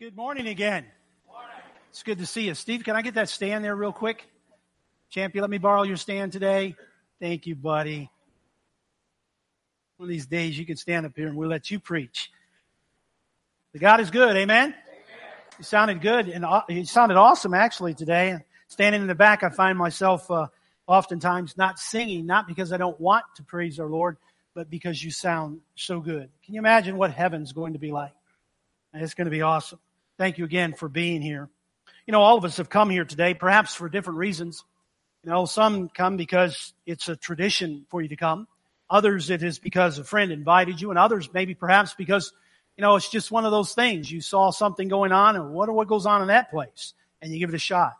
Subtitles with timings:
[0.00, 0.86] Good morning again.
[1.90, 2.54] It's good to see you.
[2.54, 4.24] Steve, can I get that stand there real quick?
[5.10, 6.74] Champion, let me borrow your stand today.
[7.20, 8.10] Thank you, buddy.
[9.98, 12.32] One of these days you can stand up here and we'll let you preach.
[13.74, 14.68] The God is good, amen?
[14.68, 14.74] amen.
[15.58, 18.38] You sounded good and you sounded awesome actually today.
[18.68, 20.46] Standing in the back, I find myself uh,
[20.86, 24.16] oftentimes not singing, not because I don't want to praise our Lord,
[24.54, 26.30] but because you sound so good.
[26.42, 28.12] Can you imagine what heaven's going to be like?
[28.94, 29.78] It's going to be awesome.
[30.20, 31.48] Thank you again for being here.
[32.06, 34.62] You know, all of us have come here today, perhaps for different reasons.
[35.24, 38.46] You know, some come because it's a tradition for you to come.
[38.90, 42.34] Others, it is because a friend invited you, and others maybe perhaps because,
[42.76, 44.12] you know, it's just one of those things.
[44.12, 46.92] You saw something going on, and what, what goes on in that place?
[47.22, 47.94] And you give it a shot.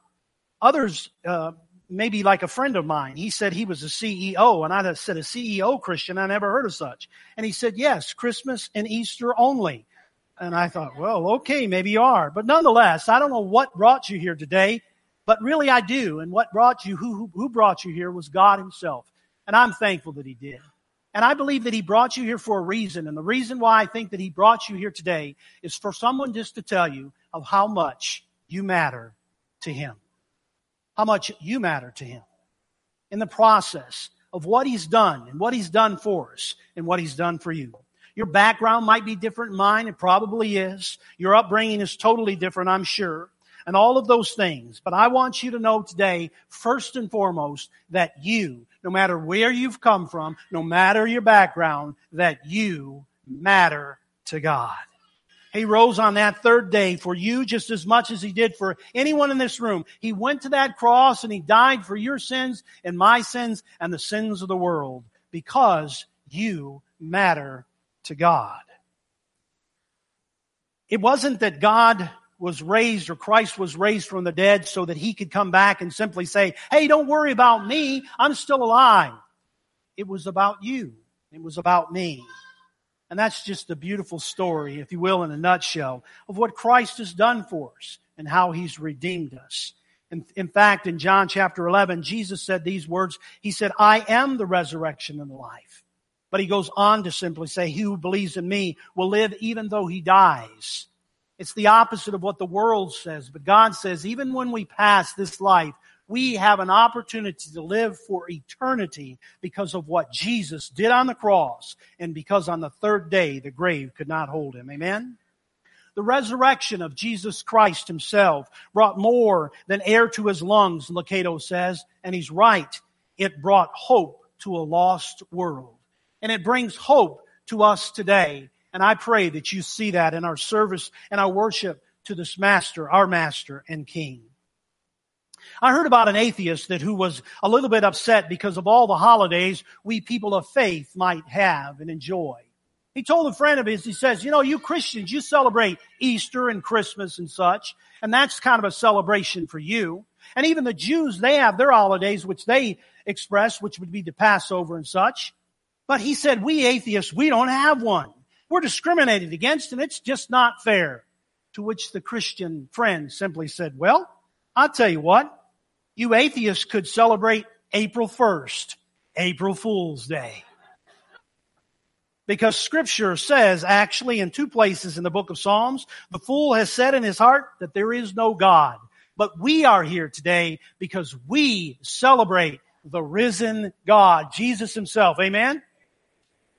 [0.61, 1.53] Others, uh,
[1.89, 5.17] maybe like a friend of mine, he said he was a CEO, and I said,
[5.17, 7.09] a CEO Christian, I never heard of such.
[7.39, 9.87] And he said, yes, Christmas and Easter only.
[10.41, 12.31] And I thought, well, okay, maybe you are.
[12.31, 14.81] But nonetheless, I don't know what brought you here today,
[15.27, 16.21] but really I do.
[16.21, 19.05] And what brought you, who, who brought you here was God himself.
[19.47, 20.61] And I'm thankful that he did.
[21.13, 23.07] And I believe that he brought you here for a reason.
[23.07, 26.33] And the reason why I think that he brought you here today is for someone
[26.33, 29.13] just to tell you of how much you matter
[29.63, 29.97] to him.
[30.97, 32.23] How much you matter to him.
[33.11, 37.01] In the process of what he's done and what he's done for us and what
[37.01, 37.75] he's done for you.
[38.15, 39.89] Your background might be different mine.
[39.89, 40.99] It probably is.
[41.19, 43.31] Your upbringing is totally different, I'm sure.
[43.67, 44.81] And all of those things.
[44.83, 49.51] But I want you to know today, first and foremost, that you, no matter where
[49.51, 54.77] you've come from, no matter your background, that you matter to God.
[55.53, 58.77] He rose on that third day for you just as much as he did for
[58.95, 59.85] anyone in this room.
[59.99, 63.93] He went to that cross and he died for your sins and my sins and
[63.93, 67.67] the sins of the world because you matter
[68.05, 68.61] to God.
[70.89, 74.97] It wasn't that God was raised or Christ was raised from the dead so that
[74.97, 78.03] he could come back and simply say, Hey, don't worry about me.
[78.19, 79.13] I'm still alive.
[79.97, 80.95] It was about you.
[81.33, 82.25] It was about me.
[83.11, 86.99] And that's just a beautiful story, if you will, in a nutshell of what Christ
[86.99, 89.75] has done for us and how he's redeemed us.
[90.11, 93.19] In, in fact, in John chapter 11, Jesus said these words.
[93.41, 95.85] He said, I am the resurrection and the life.
[96.31, 99.69] But he goes on to simply say, He who believes in me will live even
[99.69, 100.87] though he dies.
[101.41, 103.31] It's the opposite of what the world says.
[103.31, 105.73] But God says, even when we pass this life,
[106.07, 111.15] we have an opportunity to live for eternity because of what Jesus did on the
[111.15, 114.71] cross and because on the third day the grave could not hold him.
[114.71, 115.17] Amen?
[115.95, 121.83] The resurrection of Jesus Christ himself brought more than air to his lungs, Lucado says,
[122.05, 122.79] and he's right.
[123.17, 125.80] It brought hope to a lost world
[126.23, 128.51] and it brings hope to us today.
[128.73, 132.39] And I pray that you see that in our service and our worship to this
[132.39, 134.23] master, our master and king.
[135.61, 138.87] I heard about an atheist that who was a little bit upset because of all
[138.87, 142.41] the holidays we people of faith might have and enjoy.
[142.95, 146.49] He told a friend of his, he says, you know, you Christians, you celebrate Easter
[146.49, 150.05] and Christmas and such, and that's kind of a celebration for you.
[150.35, 154.13] And even the Jews, they have their holidays which they express, which would be the
[154.13, 155.35] Passover and such.
[155.91, 158.15] But he said, we atheists, we don't have one.
[158.49, 161.03] We're discriminated against and it's just not fair.
[161.55, 164.09] To which the Christian friend simply said, well,
[164.55, 165.37] I'll tell you what,
[165.97, 168.77] you atheists could celebrate April 1st,
[169.17, 170.45] April Fool's Day.
[172.29, 176.73] Because scripture says actually in two places in the book of Psalms, the fool has
[176.73, 178.79] said in his heart that there is no God.
[179.17, 185.17] But we are here today because we celebrate the risen God, Jesus himself.
[185.21, 185.65] Amen?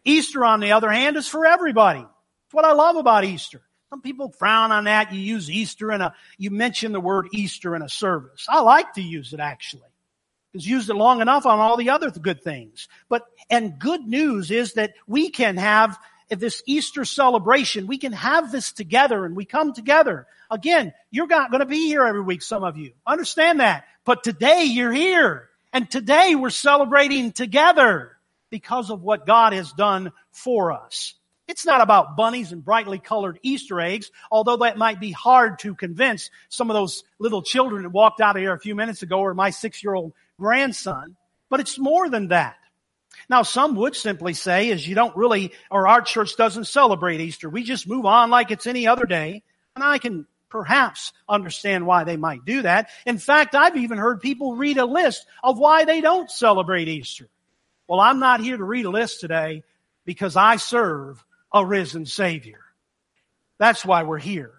[0.04, 2.00] Easter, on the other hand, is for everybody.
[2.00, 3.62] That's what I love about Easter.
[3.90, 5.14] Some people frown on that.
[5.14, 8.46] You use Easter in a, you mention the word Easter in a service.
[8.50, 9.84] I like to use it actually.
[10.52, 12.88] Because used it long enough on all the other good things.
[13.10, 15.98] But, and good news is that we can have
[16.30, 17.88] this Easter celebration.
[17.88, 20.28] We can have this together and we come together.
[20.50, 22.92] Again, you're not going to be here every week, some of you.
[23.06, 23.86] Understand that.
[24.06, 25.50] But today you're here.
[25.74, 28.11] And today we're celebrating together
[28.52, 31.16] because of what God has done for us.
[31.48, 35.74] It's not about bunnies and brightly colored Easter eggs, although that might be hard to
[35.74, 39.20] convince some of those little children that walked out of here a few minutes ago
[39.20, 41.16] or my six year old grandson.
[41.50, 42.56] But it's more than that.
[43.30, 47.50] Now, some would simply say, is you don't really, or our church doesn't celebrate Easter.
[47.50, 49.44] We just move on like it's any other day.
[49.76, 52.90] And I can perhaps understand why they might do that.
[53.06, 57.28] In fact, I've even heard people read a list of why they don't celebrate Easter.
[57.88, 59.64] Well, I'm not here to read a list today
[60.06, 61.24] because I serve
[61.54, 62.60] a risen Savior.
[63.58, 64.54] That's why we're here.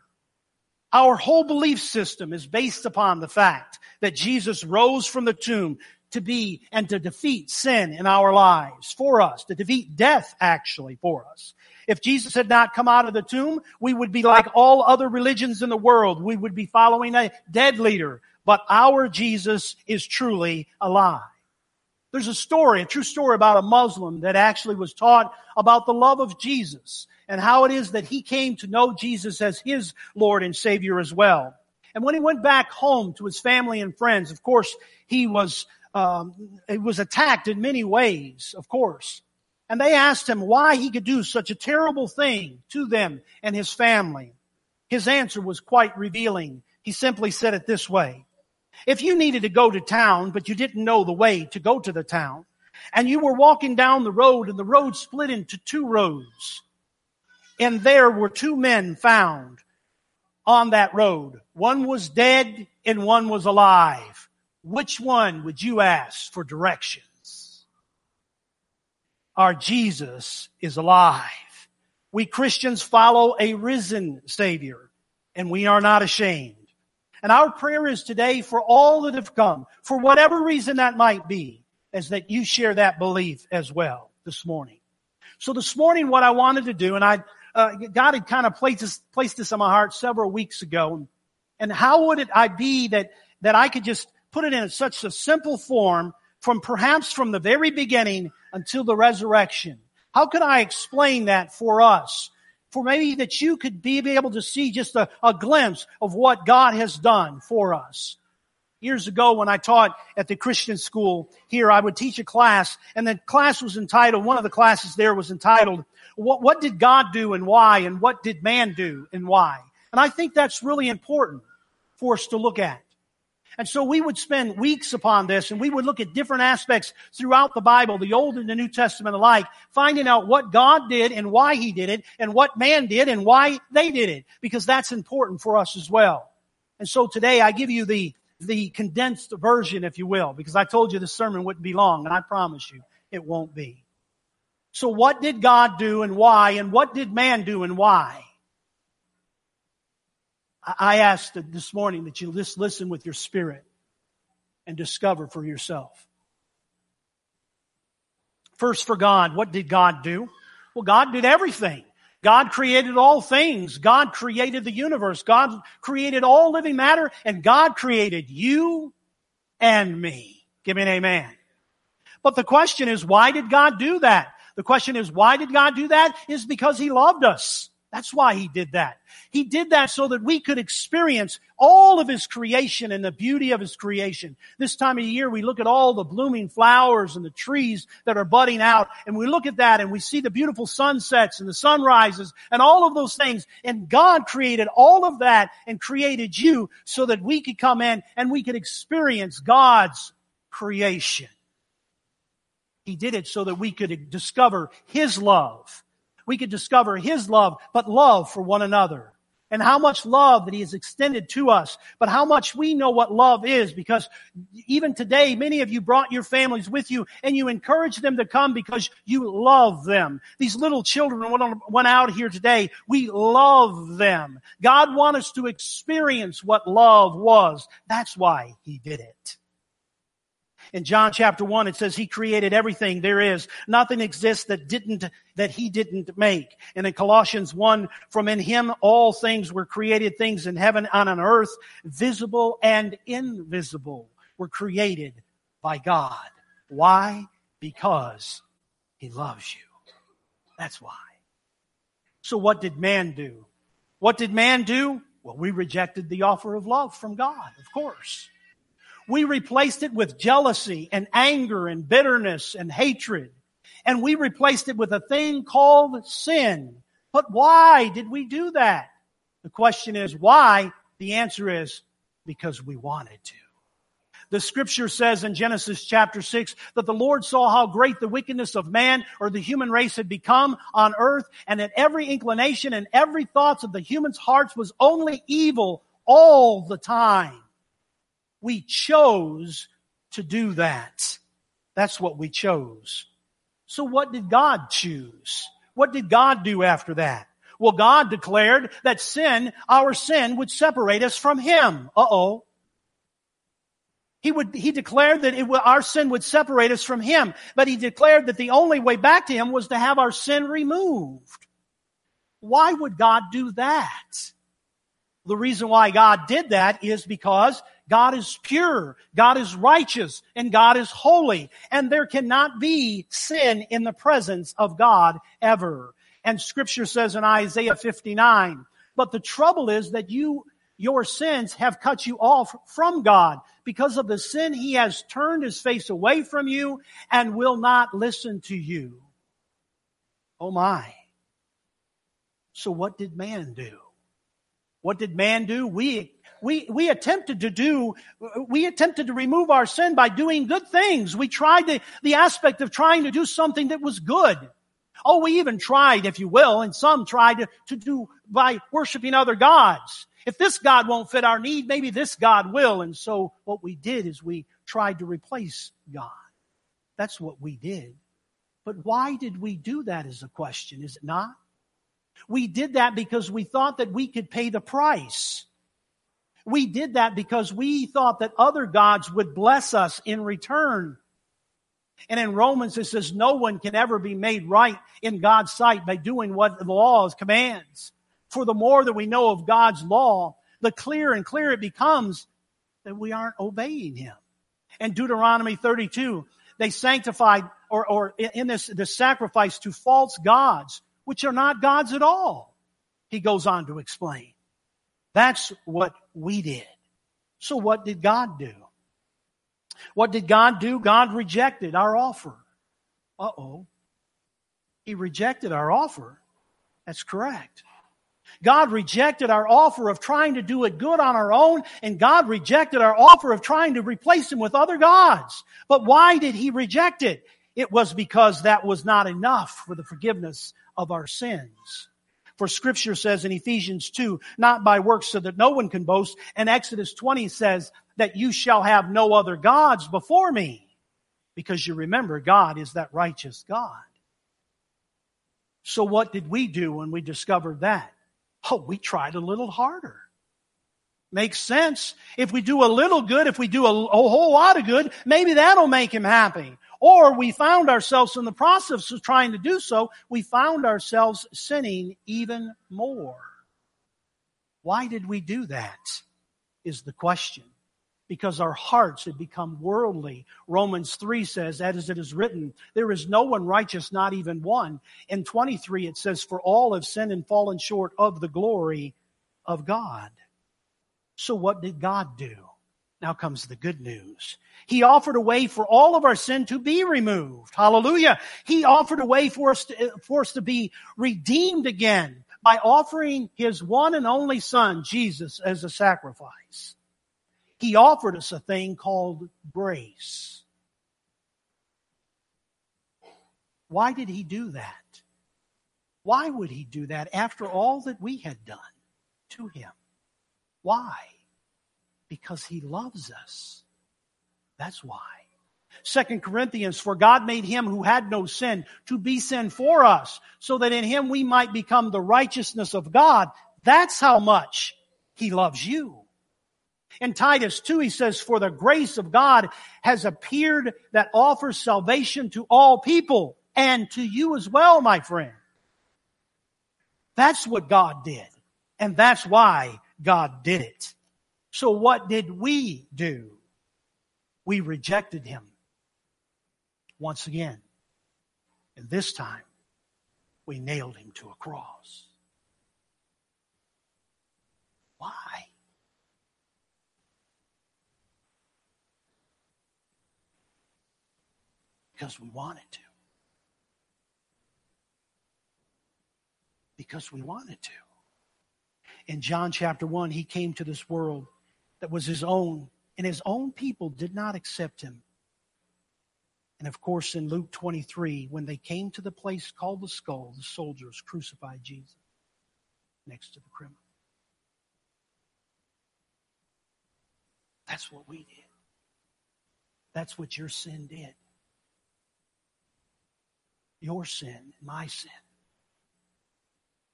[0.92, 5.78] Our whole belief system is based upon the fact that Jesus rose from the tomb
[6.10, 10.96] to be and to defeat sin in our lives for us, to defeat death actually
[10.96, 11.54] for us.
[11.88, 15.08] If Jesus had not come out of the tomb, we would be like all other
[15.08, 16.22] religions in the world.
[16.22, 18.20] We would be following a dead leader.
[18.44, 21.22] But our Jesus is truly alive.
[22.12, 25.94] There's a story, a true story about a Muslim that actually was taught about the
[25.94, 29.94] love of Jesus and how it is that he came to know Jesus as his
[30.14, 31.54] Lord and Savior as well.
[31.94, 34.74] And when he went back home to his family and friends, of course,
[35.06, 39.22] he was, um, he was attacked in many ways, of course.
[39.70, 43.56] And they asked him why he could do such a terrible thing to them and
[43.56, 44.34] his family.
[44.88, 46.62] His answer was quite revealing.
[46.82, 48.26] He simply said it this way.
[48.86, 51.78] If you needed to go to town, but you didn't know the way to go
[51.80, 52.44] to the town,
[52.92, 56.62] and you were walking down the road and the road split into two roads,
[57.60, 59.58] and there were two men found
[60.46, 61.40] on that road.
[61.52, 64.28] One was dead and one was alive.
[64.64, 67.66] Which one would you ask for directions?
[69.36, 71.22] Our Jesus is alive.
[72.10, 74.90] We Christians follow a risen Savior
[75.34, 76.56] and we are not ashamed.
[77.22, 81.28] And our prayer is today for all that have come, for whatever reason that might
[81.28, 84.78] be, is that you share that belief as well this morning.
[85.38, 87.22] So this morning what I wanted to do, and I,
[87.54, 91.06] uh, God had kind of placed this, placed this on my heart several weeks ago.
[91.60, 93.10] And how would it I be that,
[93.42, 97.38] that I could just put it in such a simple form from perhaps from the
[97.38, 99.78] very beginning until the resurrection?
[100.12, 102.30] How could I explain that for us?
[102.72, 106.44] For maybe that you could be able to see just a, a glimpse of what
[106.44, 108.16] God has done for us
[108.82, 112.76] years ago when I taught at the Christian school here, I would teach a class
[112.94, 115.84] and the class was entitled, one of the classes there was entitled,
[116.16, 119.60] what, what did God do and why and what did man do and why?
[119.92, 121.42] And I think that's really important
[121.96, 122.82] for us to look at.
[123.58, 126.92] And so we would spend weeks upon this and we would look at different aspects
[127.12, 131.12] throughout the Bible, the Old and the New Testament alike, finding out what God did
[131.12, 134.66] and why He did it and what man did and why they did it, because
[134.66, 136.30] that's important for us as well.
[136.78, 140.64] And so today I give you the the condensed version, if you will, because I
[140.64, 142.82] told you the sermon wouldn't be long, and I promise you
[143.12, 143.84] it won't be.
[144.72, 148.24] So what did God do and why, and what did man do and why?
[150.64, 153.64] I asked this morning that you just listen with your spirit
[154.66, 156.06] and discover for yourself.
[158.56, 160.28] First for God, what did God do?
[160.74, 161.84] Well, God did everything.
[162.22, 163.78] God created all things.
[163.78, 165.24] God created the universe.
[165.24, 168.94] God created all living matter and God created you
[169.58, 170.46] and me.
[170.62, 171.28] Give me an amen.
[172.22, 174.34] But the question is, why did God do that?
[174.54, 176.16] The question is, why did God do that?
[176.28, 177.68] Is because He loved us.
[177.92, 179.00] That's why he did that.
[179.30, 183.52] He did that so that we could experience all of his creation and the beauty
[183.52, 184.34] of his creation.
[184.58, 188.16] This time of year, we look at all the blooming flowers and the trees that
[188.16, 191.48] are budding out, and we look at that and we see the beautiful sunsets and
[191.48, 193.46] the sunrises and all of those things.
[193.62, 198.02] And God created all of that and created you so that we could come in
[198.16, 200.14] and we could experience God's
[200.50, 201.28] creation.
[202.86, 205.84] He did it so that we could discover his love
[206.26, 209.12] we could discover His love, but love for one another.
[209.50, 212.88] And how much love that He has extended to us, but how much we know
[212.88, 214.08] what love is because
[214.66, 218.24] even today, many of you brought your families with you and you encourage them to
[218.24, 220.22] come because you love them.
[220.38, 221.30] These little children
[221.68, 222.70] went out here today.
[222.88, 224.40] We love them.
[224.62, 227.68] God wants us to experience what love was.
[227.88, 229.36] That's why He did it.
[230.72, 233.46] In John chapter 1, it says he created everything there is.
[233.68, 235.04] Nothing exists that didn't,
[235.36, 236.56] that he didn't make.
[236.74, 241.08] And in Colossians 1, from in him all things were created, things in heaven and
[241.10, 245.12] on earth, visible and invisible, were created
[245.60, 246.16] by God.
[246.68, 247.26] Why?
[247.60, 248.40] Because
[248.96, 249.94] he loves you.
[250.58, 250.96] That's why.
[252.22, 253.44] So what did man do?
[253.98, 255.02] What did man do?
[255.22, 258.28] Well, we rejected the offer of love from God, of course.
[259.08, 263.30] We replaced it with jealousy and anger and bitterness and hatred.
[263.84, 266.76] And we replaced it with a thing called sin.
[267.12, 268.90] But why did we do that?
[269.42, 270.72] The question is why?
[270.98, 271.82] The answer is
[272.24, 273.34] because we wanted to.
[274.30, 278.54] The scripture says in Genesis chapter 6 that the Lord saw how great the wickedness
[278.54, 282.86] of man or the human race had become on earth and that every inclination and
[282.94, 287.38] every thoughts of the human's hearts was only evil all the time.
[288.42, 289.68] We chose
[290.12, 291.18] to do that.
[291.74, 293.06] That's what we chose.
[293.66, 295.48] So what did God choose?
[295.72, 297.28] What did God do after that?
[297.58, 301.88] Well, God declared that sin, our sin, would separate us from Him.
[301.96, 302.44] Uh-oh.
[304.22, 307.76] He would, he declared that it, our sin would separate us from him, but he
[307.76, 311.46] declared that the only way back to him was to have our sin removed.
[312.38, 314.32] Why would God do that?
[315.26, 317.60] The reason why God did that is because
[317.92, 323.66] God is pure, God is righteous, and God is holy, and there cannot be sin
[323.68, 325.94] in the presence of God ever.
[326.24, 328.64] And scripture says in Isaiah 59,
[328.96, 330.46] but the trouble is that you
[330.78, 333.40] your sins have cut you off from God.
[333.62, 336.80] Because of the sin, he has turned his face away from you
[337.10, 339.02] and will not listen to you.
[340.40, 340.94] Oh my.
[342.54, 343.76] So what did man do?
[344.80, 345.66] What did man do?
[345.66, 347.94] We, we, we attempted to do,
[348.48, 351.16] we attempted to remove our sin by doing good things.
[351.16, 354.38] We tried the, the aspect of trying to do something that was good.
[355.04, 359.14] Oh, we even tried, if you will, and some tried to, to do by worshiping
[359.14, 360.06] other gods.
[360.26, 362.82] If this God won't fit our need, maybe this God will.
[362.82, 366.10] And so what we did is we tried to replace God.
[366.96, 367.94] That's what we did.
[368.64, 371.30] But why did we do that is a question, is it not?
[372.28, 375.46] We did that because we thought that we could pay the price.
[376.44, 380.96] We did that because we thought that other gods would bless us in return.
[382.08, 385.86] And in Romans it says no one can ever be made right in God's sight
[385.86, 387.92] by doing what the law commands.
[388.30, 392.26] For the more that we know of God's law, the clearer and clearer it becomes
[392.84, 394.14] that we aren't obeying Him.
[394.80, 396.26] In Deuteronomy 32,
[396.58, 401.92] they sanctified or, or in this, this sacrifice to false gods, which are not gods
[401.92, 402.54] at all.
[403.08, 404.31] He goes on to explain.
[405.14, 406.66] That's what we did.
[407.38, 408.52] So what did God do?
[409.94, 410.78] What did God do?
[410.78, 412.34] God rejected our offer.
[413.18, 413.66] Uh oh.
[414.84, 416.18] He rejected our offer.
[416.86, 417.62] That's correct.
[418.42, 422.28] God rejected our offer of trying to do it good on our own, and God
[422.28, 425.44] rejected our offer of trying to replace him with other gods.
[425.68, 427.24] But why did he reject it?
[427.54, 431.88] It was because that was not enough for the forgiveness of our sins.
[432.38, 436.16] For scripture says in Ephesians 2, not by works so that no one can boast.
[436.34, 440.66] And Exodus 20 says that you shall have no other gods before me.
[441.34, 443.70] Because you remember God is that righteous God.
[445.62, 447.92] So what did we do when we discovered that?
[448.50, 449.96] Oh, we tried a little harder.
[451.12, 451.94] Makes sense.
[452.16, 454.92] If we do a little good, if we do a, a, whole lot of good,
[455.04, 456.56] maybe that'll make him happy.
[456.84, 461.28] Or we found ourselves in the process of trying to do so, we found ourselves
[461.32, 463.20] sinning even more.
[464.62, 466.02] Why did we do that?
[466.64, 467.44] Is the question.
[468.08, 470.26] Because our hearts had become worldly.
[470.48, 474.80] Romans 3 says, as it is written, there is no one righteous, not even one.
[475.08, 478.92] In 23 it says, for all have sinned and fallen short of the glory
[479.46, 480.10] of God.
[481.14, 482.34] So what did God do?
[483.02, 484.38] Now comes the good news.
[484.68, 487.52] He offered a way for all of our sin to be removed.
[487.52, 488.20] Hallelujah.
[488.44, 493.28] He offered a way for us to, for us to be redeemed again by offering
[493.34, 496.76] his one and only son, Jesus, as a sacrifice.
[497.58, 500.42] He offered us a thing called grace.
[503.68, 505.02] Why did he do that?
[506.04, 508.58] Why would he do that after all that we had done
[509.30, 509.70] to him?
[510.62, 510.94] Why?
[512.12, 513.62] Because he loves us.
[514.58, 514.98] That's why.
[515.82, 520.20] Second Corinthians, for God made him who had no sin to be sin for us,
[520.38, 523.30] so that in him we might become the righteousness of God.
[523.64, 524.76] That's how much
[525.14, 526.00] he loves you.
[527.00, 529.48] In Titus 2, he says, for the grace of God
[529.80, 535.32] has appeared that offers salvation to all people and to you as well, my friend.
[537.16, 538.28] That's what God did.
[538.78, 540.92] And that's why God did it.
[541.52, 543.30] So what did we do?
[544.46, 545.42] We rejected him
[546.98, 547.60] once again.
[548.76, 549.42] And this time,
[550.46, 552.06] we nailed him to a cross.
[554.96, 555.46] Why?
[561.92, 562.80] Because we wanted to.
[566.78, 567.70] Because we wanted to
[569.06, 571.26] in John chapter 1, he came to this world
[571.82, 575.02] that was his own, and his own people did not accept him.
[576.60, 580.32] And of course, in Luke 23, when they came to the place called the skull,
[580.36, 581.96] the soldiers crucified Jesus
[583.06, 583.78] next to the criminal.
[587.68, 588.44] That's what we did.
[589.94, 591.14] That's what your sin did.
[593.80, 595.10] Your sin, my sin.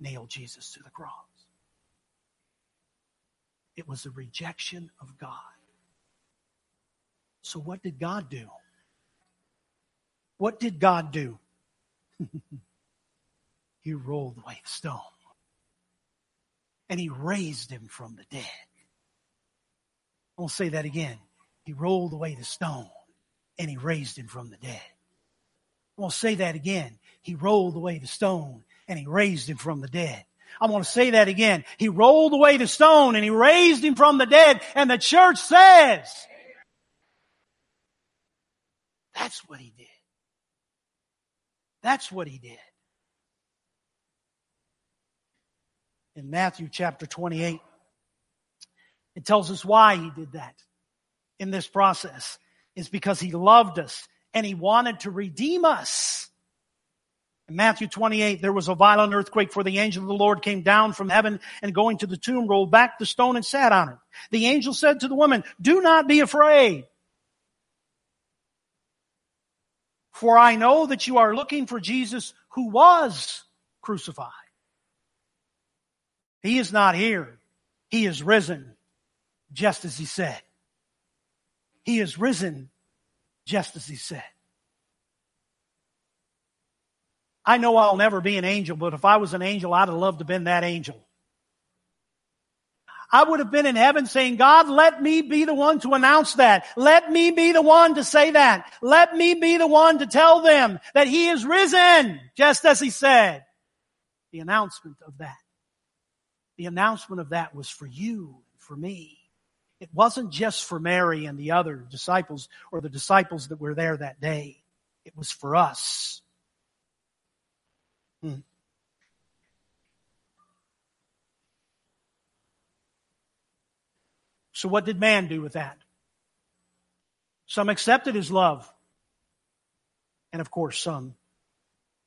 [0.00, 1.37] nailed Jesus to the cross.
[3.78, 5.30] It was a rejection of God.
[7.42, 8.48] So, what did God do?
[10.36, 11.38] What did God do?
[13.82, 14.98] he rolled away the stone
[16.88, 18.50] and he raised him from the dead.
[20.36, 21.18] I'll say that again.
[21.64, 22.90] He rolled away the stone
[23.60, 24.82] and he raised him from the dead.
[25.96, 26.98] I to say that again.
[27.22, 30.24] He rolled away the stone and he raised him from the dead.
[30.60, 31.64] I want to say that again.
[31.76, 34.60] He rolled away the stone and he raised him from the dead.
[34.74, 36.08] And the church says,
[39.14, 39.86] that's what he did.
[41.82, 42.58] That's what he did.
[46.16, 47.60] In Matthew chapter 28,
[49.14, 50.54] it tells us why he did that
[51.38, 52.38] in this process.
[52.74, 56.28] It's because he loved us and he wanted to redeem us.
[57.48, 60.62] In Matthew 28, there was a violent earthquake for the angel of the Lord came
[60.62, 63.88] down from heaven and going to the tomb rolled back the stone and sat on
[63.88, 63.96] it.
[64.30, 66.84] The angel said to the woman, do not be afraid.
[70.12, 73.44] For I know that you are looking for Jesus who was
[73.80, 74.32] crucified.
[76.42, 77.38] He is not here.
[77.88, 78.76] He is risen,
[79.52, 80.40] just as he said.
[81.84, 82.68] He is risen,
[83.46, 84.24] just as he said.
[87.48, 89.96] I know I'll never be an angel, but if I was an angel, I'd have
[89.96, 91.02] loved to have been that angel.
[93.10, 96.34] I would have been in heaven saying, God, let me be the one to announce
[96.34, 96.66] that.
[96.76, 98.70] Let me be the one to say that.
[98.82, 102.90] Let me be the one to tell them that he is risen, just as he
[102.90, 103.46] said.
[104.30, 105.38] The announcement of that.
[106.58, 109.16] The announcement of that was for you, for me.
[109.80, 113.96] It wasn't just for Mary and the other disciples or the disciples that were there
[113.96, 114.62] that day.
[115.06, 116.20] It was for us.
[118.22, 118.34] Hmm.
[124.52, 125.78] So what did man do with that?
[127.46, 128.70] Some accepted his love.
[130.32, 131.14] And of course, some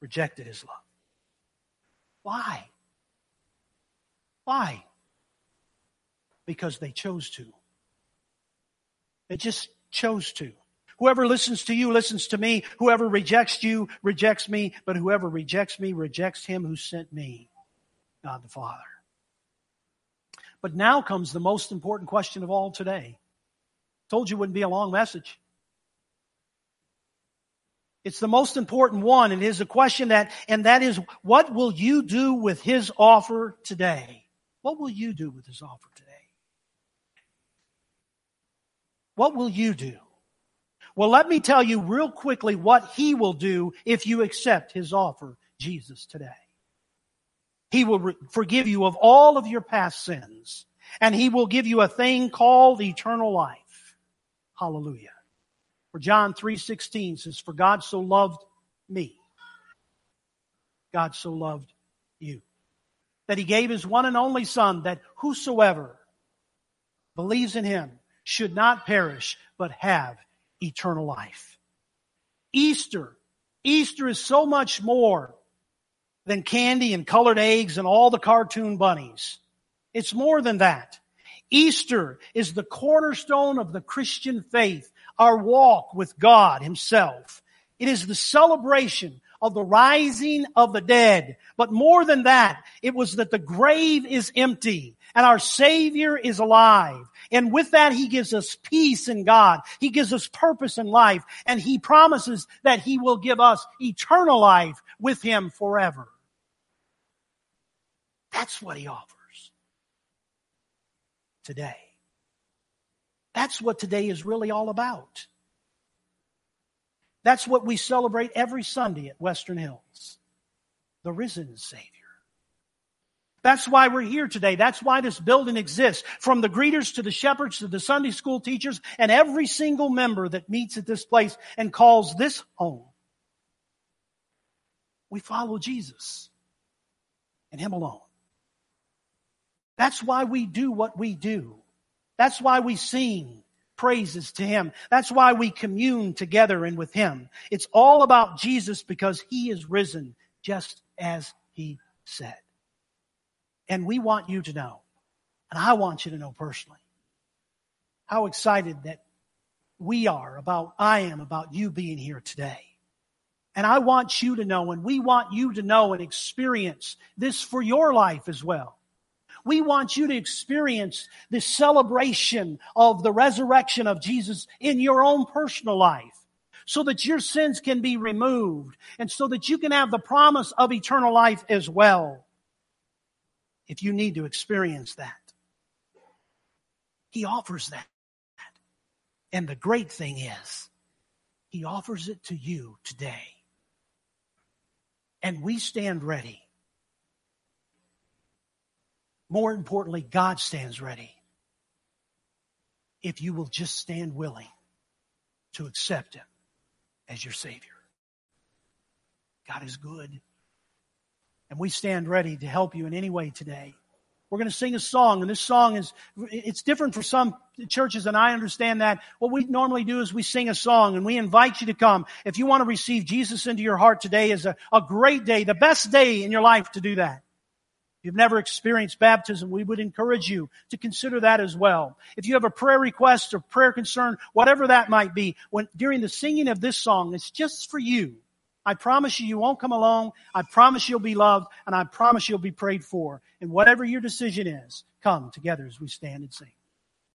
[0.01, 0.75] rejected his love.
[2.23, 2.65] Why?
[4.43, 4.83] Why?
[6.45, 7.45] Because they chose to.
[9.29, 10.51] They just chose to.
[11.01, 12.63] Whoever listens to you listens to me.
[12.77, 14.75] Whoever rejects you rejects me.
[14.85, 17.49] But whoever rejects me rejects him who sent me,
[18.23, 18.77] God the Father.
[20.61, 23.17] But now comes the most important question of all today.
[24.11, 25.39] Told you it wouldn't be a long message.
[28.03, 29.31] It's the most important one.
[29.31, 32.91] And it is a question that, and that is, what will you do with his
[32.95, 34.27] offer today?
[34.61, 36.11] What will you do with his offer today?
[39.15, 39.97] What will you do?
[40.95, 44.93] Well, let me tell you real quickly what he will do if you accept his
[44.93, 46.27] offer, Jesus, today.
[47.71, 50.65] He will re- forgive you of all of your past sins,
[50.99, 53.95] and he will give you a thing called eternal life.
[54.59, 55.13] Hallelujah.
[55.91, 58.43] For John 3:16 says, "For God so loved
[58.89, 59.17] me,
[60.93, 61.73] God so loved
[62.19, 62.41] you,
[63.27, 65.97] that he gave his one and only son that whosoever
[67.15, 70.17] believes in him should not perish but have
[70.61, 71.57] eternal life.
[72.53, 73.17] Easter.
[73.63, 75.35] Easter is so much more
[76.25, 79.37] than candy and colored eggs and all the cartoon bunnies.
[79.93, 80.99] It's more than that.
[81.49, 87.43] Easter is the cornerstone of the Christian faith, our walk with God himself.
[87.77, 91.37] It is the celebration of the rising of the dead.
[91.57, 96.39] But more than that, it was that the grave is empty and our Savior is
[96.39, 97.05] alive.
[97.31, 99.61] And with that, He gives us peace in God.
[99.79, 101.23] He gives us purpose in life.
[101.45, 106.07] And He promises that He will give us eternal life with Him forever.
[108.31, 109.51] That's what He offers
[111.43, 111.77] today.
[113.33, 115.25] That's what today is really all about.
[117.23, 120.17] That's what we celebrate every Sunday at Western Hills.
[121.03, 121.87] The risen Savior.
[123.43, 124.55] That's why we're here today.
[124.55, 126.03] That's why this building exists.
[126.19, 130.29] From the greeters to the shepherds to the Sunday school teachers and every single member
[130.29, 132.85] that meets at this place and calls this home.
[135.09, 136.29] We follow Jesus
[137.51, 137.99] and Him alone.
[139.77, 141.55] That's why we do what we do.
[142.17, 143.43] That's why we sing
[143.81, 144.71] praises to Him.
[144.91, 147.29] That's why we commune together and with Him.
[147.49, 150.13] It's all about Jesus because He is risen
[150.43, 152.35] just as He said.
[153.67, 154.81] And we want you to know,
[155.49, 156.77] and I want you to know personally,
[158.05, 158.99] how excited that
[159.79, 162.59] we are about, I am about you being here today.
[163.55, 167.41] And I want you to know, and we want you to know and experience this
[167.41, 168.77] for your life as well.
[169.43, 175.25] We want you to experience the celebration of the resurrection of Jesus in your own
[175.25, 176.17] personal life
[176.65, 180.53] so that your sins can be removed and so that you can have the promise
[180.57, 182.25] of eternal life as well.
[183.67, 185.13] If you need to experience that,
[187.09, 187.87] He offers that.
[189.33, 190.69] And the great thing is,
[191.49, 193.27] He offers it to you today.
[195.23, 196.41] And we stand ready
[199.31, 201.09] more importantly, God stands ready.
[203.01, 204.49] If you will just stand willing
[205.53, 206.25] to accept Him
[207.07, 207.71] as your Savior.
[209.47, 210.19] God is good.
[211.49, 213.73] And we stand ready to help you in any way today.
[214.29, 217.35] We're going to sing a song, and this song is, it's different for some
[217.69, 218.99] churches, and I understand that.
[219.19, 222.05] What we normally do is we sing a song, and we invite you to come.
[222.25, 225.45] If you want to receive Jesus into your heart today is a, a great day,
[225.45, 227.23] the best day in your life to do that
[228.03, 231.97] you've never experienced baptism, we would encourage you to consider that as well.
[232.17, 236.01] If you have a prayer request or prayer concern, whatever that might be, when during
[236.01, 238.15] the singing of this song, it's just for you.
[238.65, 240.11] I promise you, you won't come alone.
[240.35, 243.21] I promise you'll be loved, and I promise you'll be prayed for.
[243.39, 246.51] And whatever your decision is, come together as we stand and sing.